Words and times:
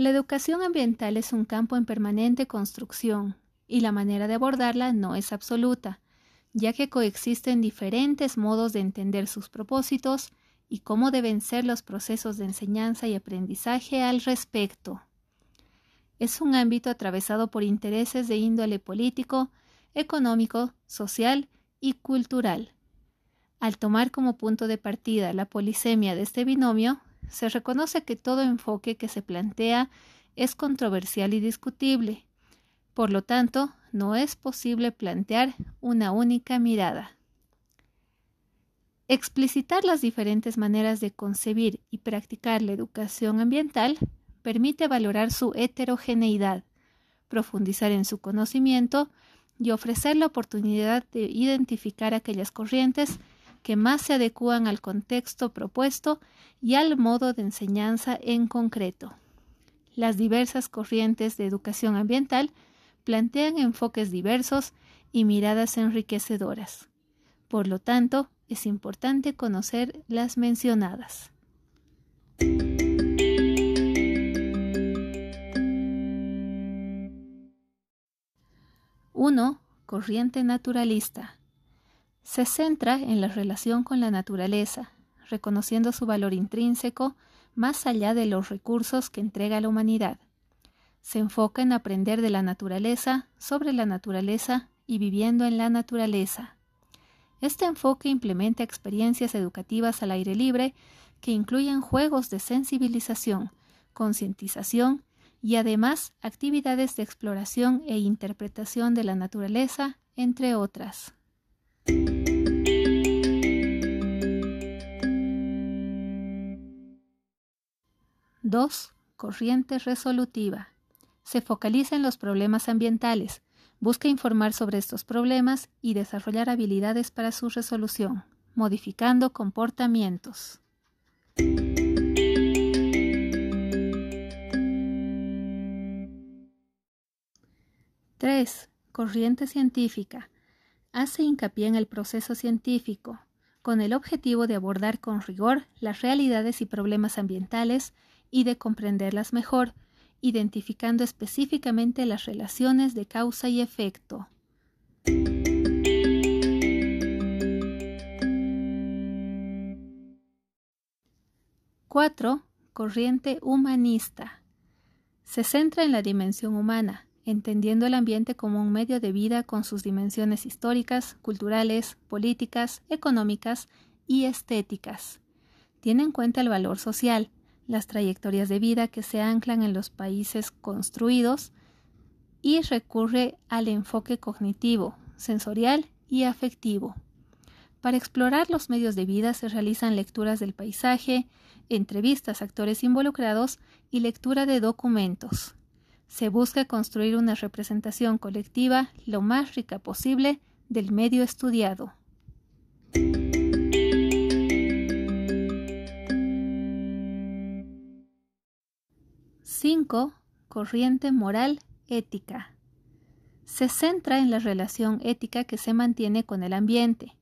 La 0.00 0.08
educación 0.08 0.62
ambiental 0.62 1.18
es 1.18 1.34
un 1.34 1.44
campo 1.44 1.76
en 1.76 1.84
permanente 1.84 2.46
construcción 2.46 3.36
y 3.66 3.80
la 3.80 3.92
manera 3.92 4.28
de 4.28 4.34
abordarla 4.34 4.94
no 4.94 5.14
es 5.14 5.30
absoluta, 5.30 6.00
ya 6.54 6.72
que 6.72 6.88
coexisten 6.88 7.60
diferentes 7.60 8.38
modos 8.38 8.72
de 8.72 8.80
entender 8.80 9.26
sus 9.26 9.50
propósitos 9.50 10.30
y 10.70 10.78
cómo 10.78 11.10
deben 11.10 11.42
ser 11.42 11.66
los 11.66 11.82
procesos 11.82 12.38
de 12.38 12.46
enseñanza 12.46 13.08
y 13.08 13.14
aprendizaje 13.14 14.02
al 14.02 14.22
respecto. 14.22 15.02
Es 16.18 16.40
un 16.40 16.54
ámbito 16.54 16.88
atravesado 16.88 17.50
por 17.50 17.62
intereses 17.62 18.26
de 18.26 18.36
índole 18.36 18.78
político, 18.78 19.50
económico, 19.94 20.72
social 20.86 21.50
y 21.78 21.92
cultural. 21.92 22.72
Al 23.60 23.76
tomar 23.76 24.10
como 24.10 24.38
punto 24.38 24.66
de 24.68 24.78
partida 24.78 25.34
la 25.34 25.44
polisemia 25.44 26.14
de 26.14 26.22
este 26.22 26.46
binomio, 26.46 27.00
se 27.28 27.50
reconoce 27.50 28.02
que 28.02 28.16
todo 28.16 28.42
enfoque 28.42 28.96
que 28.96 29.06
se 29.06 29.20
plantea 29.20 29.90
es 30.34 30.54
controversial 30.54 31.34
y 31.34 31.40
discutible. 31.40 32.24
Por 32.94 33.12
lo 33.12 33.22
tanto, 33.22 33.70
no 33.92 34.16
es 34.16 34.34
posible 34.34 34.92
plantear 34.92 35.54
una 35.82 36.10
única 36.10 36.58
mirada. 36.58 37.16
Explicitar 39.08 39.84
las 39.84 40.00
diferentes 40.00 40.56
maneras 40.56 41.00
de 41.00 41.10
concebir 41.10 41.80
y 41.90 41.98
practicar 41.98 42.62
la 42.62 42.72
educación 42.72 43.40
ambiental 43.40 43.98
permite 44.40 44.88
valorar 44.88 45.32
su 45.32 45.52
heterogeneidad, 45.54 46.64
profundizar 47.28 47.92
en 47.92 48.06
su 48.06 48.18
conocimiento 48.18 49.10
y 49.58 49.72
ofrecer 49.72 50.16
la 50.16 50.26
oportunidad 50.26 51.04
de 51.12 51.22
identificar 51.22 52.14
aquellas 52.14 52.50
corrientes 52.50 53.18
que 53.62 53.76
más 53.76 54.02
se 54.02 54.14
adecúan 54.14 54.66
al 54.66 54.80
contexto 54.80 55.52
propuesto 55.52 56.20
y 56.60 56.74
al 56.74 56.96
modo 56.96 57.32
de 57.32 57.42
enseñanza 57.42 58.18
en 58.20 58.46
concreto. 58.46 59.14
Las 59.94 60.16
diversas 60.16 60.68
corrientes 60.68 61.36
de 61.36 61.46
educación 61.46 61.96
ambiental 61.96 62.52
plantean 63.04 63.58
enfoques 63.58 64.10
diversos 64.10 64.72
y 65.12 65.24
miradas 65.24 65.76
enriquecedoras. 65.76 66.88
Por 67.48 67.66
lo 67.66 67.78
tanto, 67.78 68.30
es 68.48 68.66
importante 68.66 69.34
conocer 69.34 70.04
las 70.08 70.36
mencionadas. 70.36 71.32
1. 79.12 79.60
Corriente 79.86 80.44
naturalista 80.44 81.39
se 82.22 82.44
centra 82.44 82.94
en 82.96 83.20
la 83.20 83.28
relación 83.28 83.84
con 83.84 84.00
la 84.00 84.10
naturaleza, 84.10 84.92
reconociendo 85.28 85.92
su 85.92 86.06
valor 86.06 86.34
intrínseco 86.34 87.16
más 87.54 87.86
allá 87.86 88.14
de 88.14 88.26
los 88.26 88.48
recursos 88.48 89.10
que 89.10 89.20
entrega 89.20 89.60
la 89.60 89.68
humanidad. 89.68 90.18
Se 91.02 91.18
enfoca 91.18 91.62
en 91.62 91.72
aprender 91.72 92.20
de 92.20 92.30
la 92.30 92.42
naturaleza, 92.42 93.28
sobre 93.38 93.72
la 93.72 93.86
naturaleza 93.86 94.68
y 94.86 94.98
viviendo 94.98 95.44
en 95.44 95.56
la 95.56 95.70
naturaleza. 95.70 96.56
Este 97.40 97.64
enfoque 97.64 98.08
implementa 98.08 98.62
experiencias 98.62 99.34
educativas 99.34 100.02
al 100.02 100.10
aire 100.10 100.34
libre 100.34 100.74
que 101.20 101.32
incluyen 101.32 101.80
juegos 101.80 102.28
de 102.30 102.38
sensibilización, 102.38 103.50
concientización 103.92 105.04
y 105.42 105.56
además 105.56 106.12
actividades 106.20 106.96
de 106.96 107.02
exploración 107.02 107.82
e 107.86 107.98
interpretación 107.98 108.94
de 108.94 109.04
la 109.04 109.14
naturaleza, 109.14 109.98
entre 110.16 110.54
otras. 110.54 111.14
2. 118.50 118.92
Corriente 119.16 119.78
resolutiva. 119.78 120.70
Se 121.22 121.40
focaliza 121.40 121.94
en 121.94 122.02
los 122.02 122.16
problemas 122.16 122.68
ambientales, 122.68 123.42
busca 123.78 124.08
informar 124.08 124.52
sobre 124.52 124.78
estos 124.78 125.04
problemas 125.04 125.68
y 125.80 125.94
desarrollar 125.94 126.50
habilidades 126.50 127.12
para 127.12 127.30
su 127.30 127.48
resolución, 127.48 128.24
modificando 128.56 129.32
comportamientos. 129.32 130.60
3. 138.18 138.68
Corriente 138.90 139.46
científica 139.46 140.28
hace 140.92 141.22
hincapié 141.22 141.66
en 141.66 141.74
el 141.74 141.86
proceso 141.86 142.34
científico, 142.34 143.20
con 143.62 143.80
el 143.80 143.92
objetivo 143.92 144.46
de 144.46 144.54
abordar 144.54 145.00
con 145.00 145.20
rigor 145.20 145.66
las 145.78 146.00
realidades 146.00 146.60
y 146.60 146.66
problemas 146.66 147.18
ambientales 147.18 147.92
y 148.30 148.44
de 148.44 148.56
comprenderlas 148.56 149.32
mejor, 149.32 149.74
identificando 150.20 151.04
específicamente 151.04 152.06
las 152.06 152.24
relaciones 152.24 152.94
de 152.94 153.06
causa 153.06 153.48
y 153.48 153.60
efecto. 153.60 154.28
4. 161.88 162.46
Corriente 162.72 163.38
humanista. 163.42 164.42
Se 165.24 165.42
centra 165.42 165.82
en 165.84 165.90
la 165.90 166.02
dimensión 166.02 166.54
humana, 166.54 167.08
entendiendo 167.30 167.86
el 167.86 167.94
ambiente 167.94 168.34
como 168.34 168.60
un 168.60 168.72
medio 168.72 169.00
de 169.00 169.12
vida 169.12 169.42
con 169.42 169.64
sus 169.64 169.82
dimensiones 169.82 170.46
históricas, 170.46 171.16
culturales, 171.22 171.96
políticas, 172.08 172.82
económicas 172.88 173.68
y 174.06 174.24
estéticas. 174.24 175.20
Tiene 175.80 176.02
en 176.02 176.12
cuenta 176.12 176.40
el 176.40 176.48
valor 176.48 176.78
social, 176.78 177.30
las 177.66 177.86
trayectorias 177.86 178.48
de 178.48 178.58
vida 178.58 178.88
que 178.88 179.02
se 179.02 179.20
anclan 179.20 179.62
en 179.62 179.72
los 179.72 179.90
países 179.90 180.50
construidos 180.50 181.52
y 182.42 182.60
recurre 182.62 183.38
al 183.48 183.68
enfoque 183.68 184.18
cognitivo, 184.18 184.96
sensorial 185.16 185.86
y 186.08 186.24
afectivo. 186.24 186.96
Para 187.80 187.96
explorar 187.96 188.50
los 188.50 188.68
medios 188.68 188.94
de 188.96 189.06
vida 189.06 189.32
se 189.32 189.48
realizan 189.48 189.96
lecturas 189.96 190.40
del 190.40 190.52
paisaje, 190.52 191.28
entrevistas 191.68 192.42
a 192.42 192.44
actores 192.44 192.82
involucrados 192.82 193.58
y 193.90 194.00
lectura 194.00 194.44
de 194.44 194.60
documentos 194.60 195.54
se 196.10 196.28
busca 196.28 196.64
construir 196.64 197.16
una 197.16 197.36
representación 197.36 198.18
colectiva 198.18 198.90
lo 199.06 199.22
más 199.22 199.54
rica 199.54 199.78
posible 199.78 200.40
del 200.68 200.90
medio 200.90 201.22
estudiado. 201.22 201.94
5. 209.44 210.12
Corriente 210.48 211.12
moral 211.12 211.60
ética. 211.86 212.50
Se 213.44 213.68
centra 213.68 214.18
en 214.18 214.30
la 214.30 214.40
relación 214.40 215.00
ética 215.04 215.44
que 215.44 215.58
se 215.58 215.74
mantiene 215.74 216.24
con 216.24 216.42
el 216.42 216.54
ambiente. 216.54 217.16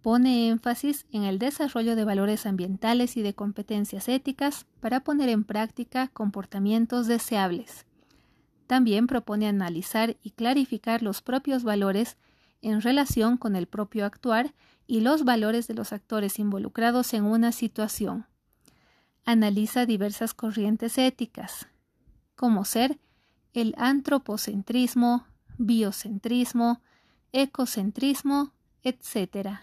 Pone 0.00 0.48
énfasis 0.48 1.04
en 1.12 1.24
el 1.24 1.38
desarrollo 1.38 1.94
de 1.94 2.04
valores 2.04 2.46
ambientales 2.46 3.18
y 3.18 3.22
de 3.22 3.34
competencias 3.34 4.08
éticas 4.08 4.64
para 4.80 5.00
poner 5.00 5.28
en 5.28 5.44
práctica 5.44 6.08
comportamientos 6.08 7.06
deseables. 7.06 7.84
También 8.68 9.06
propone 9.06 9.48
analizar 9.48 10.18
y 10.22 10.32
clarificar 10.32 11.02
los 11.02 11.22
propios 11.22 11.64
valores 11.64 12.18
en 12.60 12.82
relación 12.82 13.38
con 13.38 13.56
el 13.56 13.66
propio 13.66 14.04
actuar 14.04 14.52
y 14.86 15.00
los 15.00 15.24
valores 15.24 15.66
de 15.68 15.74
los 15.74 15.94
actores 15.94 16.38
involucrados 16.38 17.14
en 17.14 17.24
una 17.24 17.50
situación. 17.50 18.26
Analiza 19.24 19.86
diversas 19.86 20.34
corrientes 20.34 20.98
éticas, 20.98 21.66
como 22.36 22.66
ser 22.66 22.98
el 23.54 23.74
antropocentrismo, 23.78 25.26
biocentrismo, 25.56 26.82
ecocentrismo, 27.32 28.52
etc. 28.82 29.60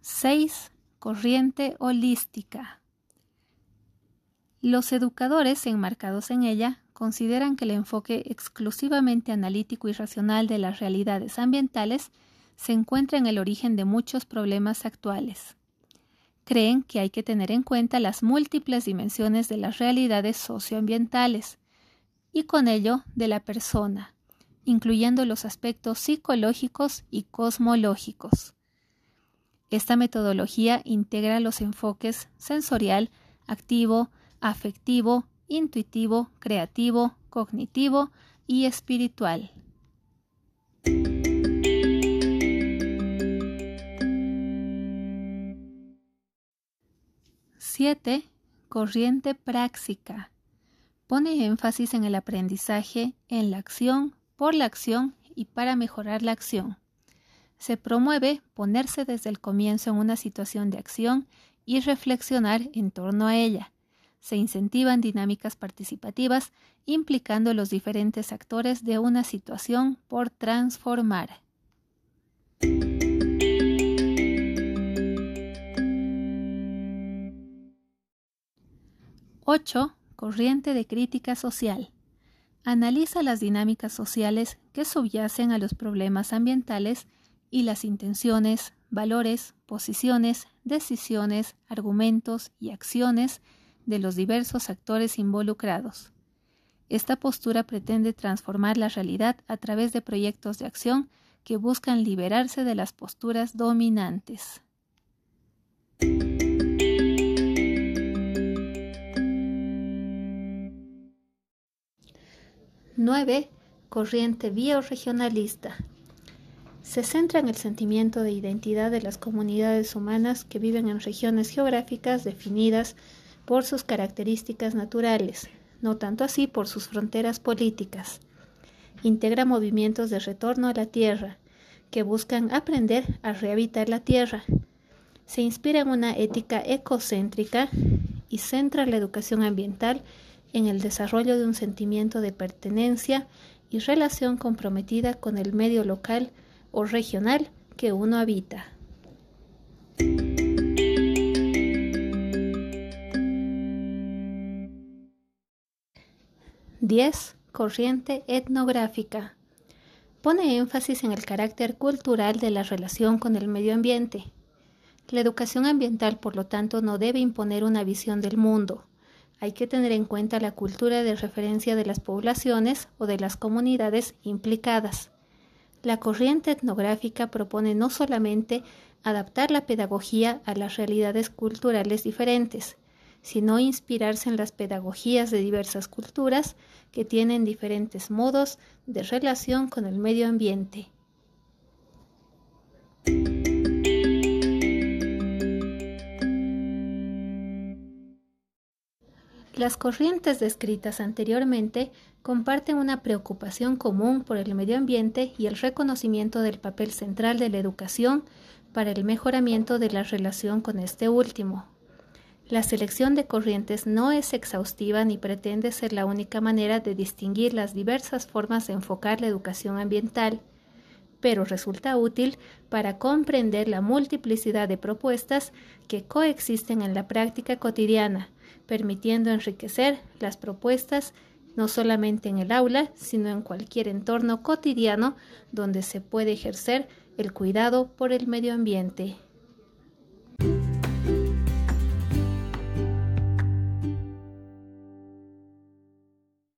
6 0.00 0.72
corriente 1.06 1.76
holística. 1.78 2.80
Los 4.60 4.90
educadores 4.90 5.64
enmarcados 5.68 6.32
en 6.32 6.42
ella 6.42 6.82
consideran 6.94 7.54
que 7.54 7.64
el 7.64 7.70
enfoque 7.70 8.24
exclusivamente 8.26 9.30
analítico 9.30 9.86
y 9.86 9.92
racional 9.92 10.48
de 10.48 10.58
las 10.58 10.80
realidades 10.80 11.38
ambientales 11.38 12.10
se 12.56 12.72
encuentra 12.72 13.18
en 13.18 13.28
el 13.28 13.38
origen 13.38 13.76
de 13.76 13.84
muchos 13.84 14.24
problemas 14.24 14.84
actuales. 14.84 15.54
Creen 16.42 16.82
que 16.82 16.98
hay 16.98 17.10
que 17.10 17.22
tener 17.22 17.52
en 17.52 17.62
cuenta 17.62 18.00
las 18.00 18.24
múltiples 18.24 18.84
dimensiones 18.84 19.48
de 19.48 19.58
las 19.58 19.78
realidades 19.78 20.36
socioambientales 20.36 21.60
y 22.32 22.46
con 22.46 22.66
ello 22.66 23.04
de 23.14 23.28
la 23.28 23.38
persona, 23.38 24.12
incluyendo 24.64 25.24
los 25.24 25.44
aspectos 25.44 26.00
psicológicos 26.00 27.04
y 27.12 27.22
cosmológicos. 27.30 28.55
Esta 29.70 29.96
metodología 29.96 30.80
integra 30.84 31.40
los 31.40 31.60
enfoques 31.60 32.28
sensorial, 32.38 33.10
activo, 33.46 34.10
afectivo, 34.40 35.26
intuitivo, 35.48 36.30
creativo, 36.38 37.16
cognitivo 37.30 38.10
y 38.46 38.66
espiritual. 38.66 39.50
7. 47.76 48.22
Corriente 48.70 49.34
práctica. 49.34 50.30
Pone 51.06 51.44
énfasis 51.44 51.92
en 51.92 52.04
el 52.04 52.14
aprendizaje, 52.14 53.14
en 53.28 53.50
la 53.50 53.58
acción, 53.58 54.14
por 54.36 54.54
la 54.54 54.64
acción 54.64 55.14
y 55.34 55.44
para 55.44 55.76
mejorar 55.76 56.22
la 56.22 56.32
acción. 56.32 56.78
Se 57.58 57.76
promueve 57.76 58.42
ponerse 58.54 59.04
desde 59.04 59.30
el 59.30 59.40
comienzo 59.40 59.90
en 59.90 59.96
una 59.96 60.16
situación 60.16 60.70
de 60.70 60.78
acción 60.78 61.26
y 61.64 61.80
reflexionar 61.80 62.62
en 62.72 62.90
torno 62.90 63.26
a 63.26 63.36
ella. 63.36 63.72
Se 64.20 64.36
incentivan 64.36 65.00
dinámicas 65.00 65.56
participativas 65.56 66.52
implicando 66.84 67.54
los 67.54 67.70
diferentes 67.70 68.32
actores 68.32 68.84
de 68.84 68.98
una 68.98 69.24
situación 69.24 69.98
por 70.08 70.30
transformar. 70.30 71.40
8. 79.48 79.94
Corriente 80.16 80.74
de 80.74 80.88
crítica 80.88 81.36
social. 81.36 81.92
Analiza 82.64 83.22
las 83.22 83.38
dinámicas 83.38 83.92
sociales 83.92 84.58
que 84.72 84.84
subyacen 84.84 85.52
a 85.52 85.58
los 85.58 85.74
problemas 85.74 86.32
ambientales 86.32 87.06
y 87.50 87.62
las 87.62 87.84
intenciones, 87.84 88.72
valores, 88.90 89.54
posiciones, 89.66 90.46
decisiones, 90.64 91.56
argumentos 91.68 92.52
y 92.58 92.70
acciones 92.70 93.40
de 93.86 93.98
los 93.98 94.16
diversos 94.16 94.70
actores 94.70 95.18
involucrados. 95.18 96.12
Esta 96.88 97.16
postura 97.16 97.64
pretende 97.64 98.12
transformar 98.12 98.76
la 98.76 98.88
realidad 98.88 99.36
a 99.48 99.56
través 99.56 99.92
de 99.92 100.02
proyectos 100.02 100.58
de 100.58 100.66
acción 100.66 101.10
que 101.44 101.56
buscan 101.56 102.04
liberarse 102.04 102.64
de 102.64 102.74
las 102.74 102.92
posturas 102.92 103.56
dominantes. 103.56 104.62
9. 112.98 113.50
Corriente 113.88 114.50
bioregionalista. 114.50 115.76
Se 116.86 117.02
centra 117.02 117.40
en 117.40 117.48
el 117.48 117.56
sentimiento 117.56 118.22
de 118.22 118.30
identidad 118.30 118.92
de 118.92 119.02
las 119.02 119.18
comunidades 119.18 119.96
humanas 119.96 120.44
que 120.44 120.60
viven 120.60 120.88
en 120.88 121.00
regiones 121.00 121.50
geográficas 121.50 122.22
definidas 122.22 122.94
por 123.44 123.64
sus 123.64 123.82
características 123.82 124.76
naturales, 124.76 125.48
no 125.82 125.96
tanto 125.96 126.22
así 126.22 126.46
por 126.46 126.68
sus 126.68 126.86
fronteras 126.86 127.40
políticas. 127.40 128.20
Integra 129.02 129.44
movimientos 129.44 130.10
de 130.10 130.20
retorno 130.20 130.68
a 130.68 130.74
la 130.74 130.86
tierra, 130.86 131.38
que 131.90 132.04
buscan 132.04 132.54
aprender 132.54 133.18
a 133.22 133.32
rehabilitar 133.32 133.88
la 133.88 133.98
tierra. 133.98 134.44
Se 135.26 135.42
inspira 135.42 135.80
en 135.80 135.88
una 135.88 136.16
ética 136.16 136.62
ecocéntrica 136.64 137.68
y 138.28 138.38
centra 138.38 138.86
la 138.86 138.96
educación 138.96 139.42
ambiental 139.42 140.02
en 140.52 140.68
el 140.68 140.80
desarrollo 140.80 141.36
de 141.36 141.46
un 141.46 141.54
sentimiento 141.54 142.20
de 142.20 142.30
pertenencia 142.30 143.26
y 143.70 143.80
relación 143.80 144.36
comprometida 144.36 145.14
con 145.14 145.36
el 145.36 145.52
medio 145.52 145.82
local 145.82 146.30
o 146.78 146.84
regional 146.84 147.48
que 147.78 147.94
uno 147.94 148.18
habita. 148.18 148.66
10. 156.82 157.36
Corriente 157.52 158.24
etnográfica. 158.28 159.36
Pone 160.20 160.58
énfasis 160.58 161.02
en 161.02 161.12
el 161.12 161.24
carácter 161.24 161.78
cultural 161.78 162.40
de 162.40 162.50
la 162.50 162.62
relación 162.62 163.18
con 163.18 163.36
el 163.36 163.48
medio 163.48 163.72
ambiente. 163.72 164.24
La 165.08 165.20
educación 165.20 165.64
ambiental, 165.64 166.18
por 166.18 166.36
lo 166.36 166.44
tanto, 166.44 166.82
no 166.82 166.98
debe 166.98 167.20
imponer 167.20 167.64
una 167.64 167.84
visión 167.84 168.20
del 168.20 168.36
mundo, 168.36 168.84
hay 169.40 169.52
que 169.52 169.66
tener 169.66 169.92
en 169.92 170.04
cuenta 170.04 170.40
la 170.40 170.52
cultura 170.52 171.02
de 171.02 171.16
referencia 171.16 171.74
de 171.74 171.86
las 171.86 172.00
poblaciones 172.00 172.88
o 172.98 173.06
de 173.06 173.18
las 173.18 173.38
comunidades 173.38 174.14
implicadas. 174.22 175.10
La 175.86 175.98
corriente 175.98 176.50
etnográfica 176.50 177.28
propone 177.28 177.76
no 177.76 177.90
solamente 177.90 178.64
adaptar 179.04 179.52
la 179.52 179.66
pedagogía 179.66 180.42
a 180.44 180.56
las 180.56 180.78
realidades 180.78 181.30
culturales 181.30 182.02
diferentes, 182.02 182.76
sino 183.22 183.60
inspirarse 183.60 184.28
en 184.28 184.36
las 184.36 184.50
pedagogías 184.50 185.30
de 185.30 185.38
diversas 185.38 185.86
culturas 185.86 186.56
que 186.90 187.04
tienen 187.04 187.44
diferentes 187.44 188.10
modos 188.10 188.58
de 188.86 189.04
relación 189.04 189.68
con 189.68 189.84
el 189.84 189.96
medio 189.96 190.26
ambiente. 190.26 190.88
Las 199.56 199.78
corrientes 199.78 200.38
descritas 200.38 201.00
anteriormente 201.00 201.90
comparten 202.20 202.76
una 202.76 203.02
preocupación 203.02 203.76
común 203.76 204.22
por 204.22 204.36
el 204.36 204.54
medio 204.54 204.76
ambiente 204.76 205.32
y 205.38 205.46
el 205.46 205.56
reconocimiento 205.56 206.42
del 206.42 206.58
papel 206.58 206.90
central 206.90 207.38
de 207.38 207.48
la 207.48 207.56
educación 207.56 208.24
para 208.74 208.90
el 208.90 209.02
mejoramiento 209.02 209.78
de 209.78 209.90
la 209.90 210.02
relación 210.02 210.60
con 210.60 210.78
este 210.78 211.08
último. 211.08 211.64
La 212.50 212.62
selección 212.62 213.14
de 213.14 213.26
corrientes 213.26 213.86
no 213.86 214.12
es 214.12 214.34
exhaustiva 214.34 215.06
ni 215.06 215.16
pretende 215.16 215.72
ser 215.72 215.94
la 215.94 216.04
única 216.04 216.42
manera 216.42 216.80
de 216.80 216.94
distinguir 216.94 217.54
las 217.54 217.72
diversas 217.72 218.26
formas 218.26 218.66
de 218.66 218.74
enfocar 218.74 219.22
la 219.22 219.26
educación 219.26 219.78
ambiental, 219.78 220.42
pero 221.20 221.46
resulta 221.46 221.96
útil 221.96 222.36
para 222.68 222.98
comprender 222.98 223.68
la 223.68 223.80
multiplicidad 223.80 224.68
de 224.68 224.76
propuestas 224.76 225.54
que 225.88 226.04
coexisten 226.04 226.82
en 226.82 226.92
la 226.92 227.08
práctica 227.08 227.56
cotidiana 227.56 228.28
permitiendo 228.66 229.30
enriquecer 229.30 229.98
las 230.20 230.36
propuestas 230.36 231.12
no 231.56 231.68
solamente 231.68 232.28
en 232.28 232.38
el 232.38 232.52
aula, 232.52 232.90
sino 232.94 233.30
en 233.30 233.42
cualquier 233.42 233.88
entorno 233.88 234.42
cotidiano 234.42 235.16
donde 235.52 235.82
se 235.82 236.00
puede 236.00 236.32
ejercer 236.32 236.86
el 237.16 237.32
cuidado 237.32 237.88
por 237.88 238.12
el 238.12 238.26
medio 238.26 238.52
ambiente. 238.52 239.16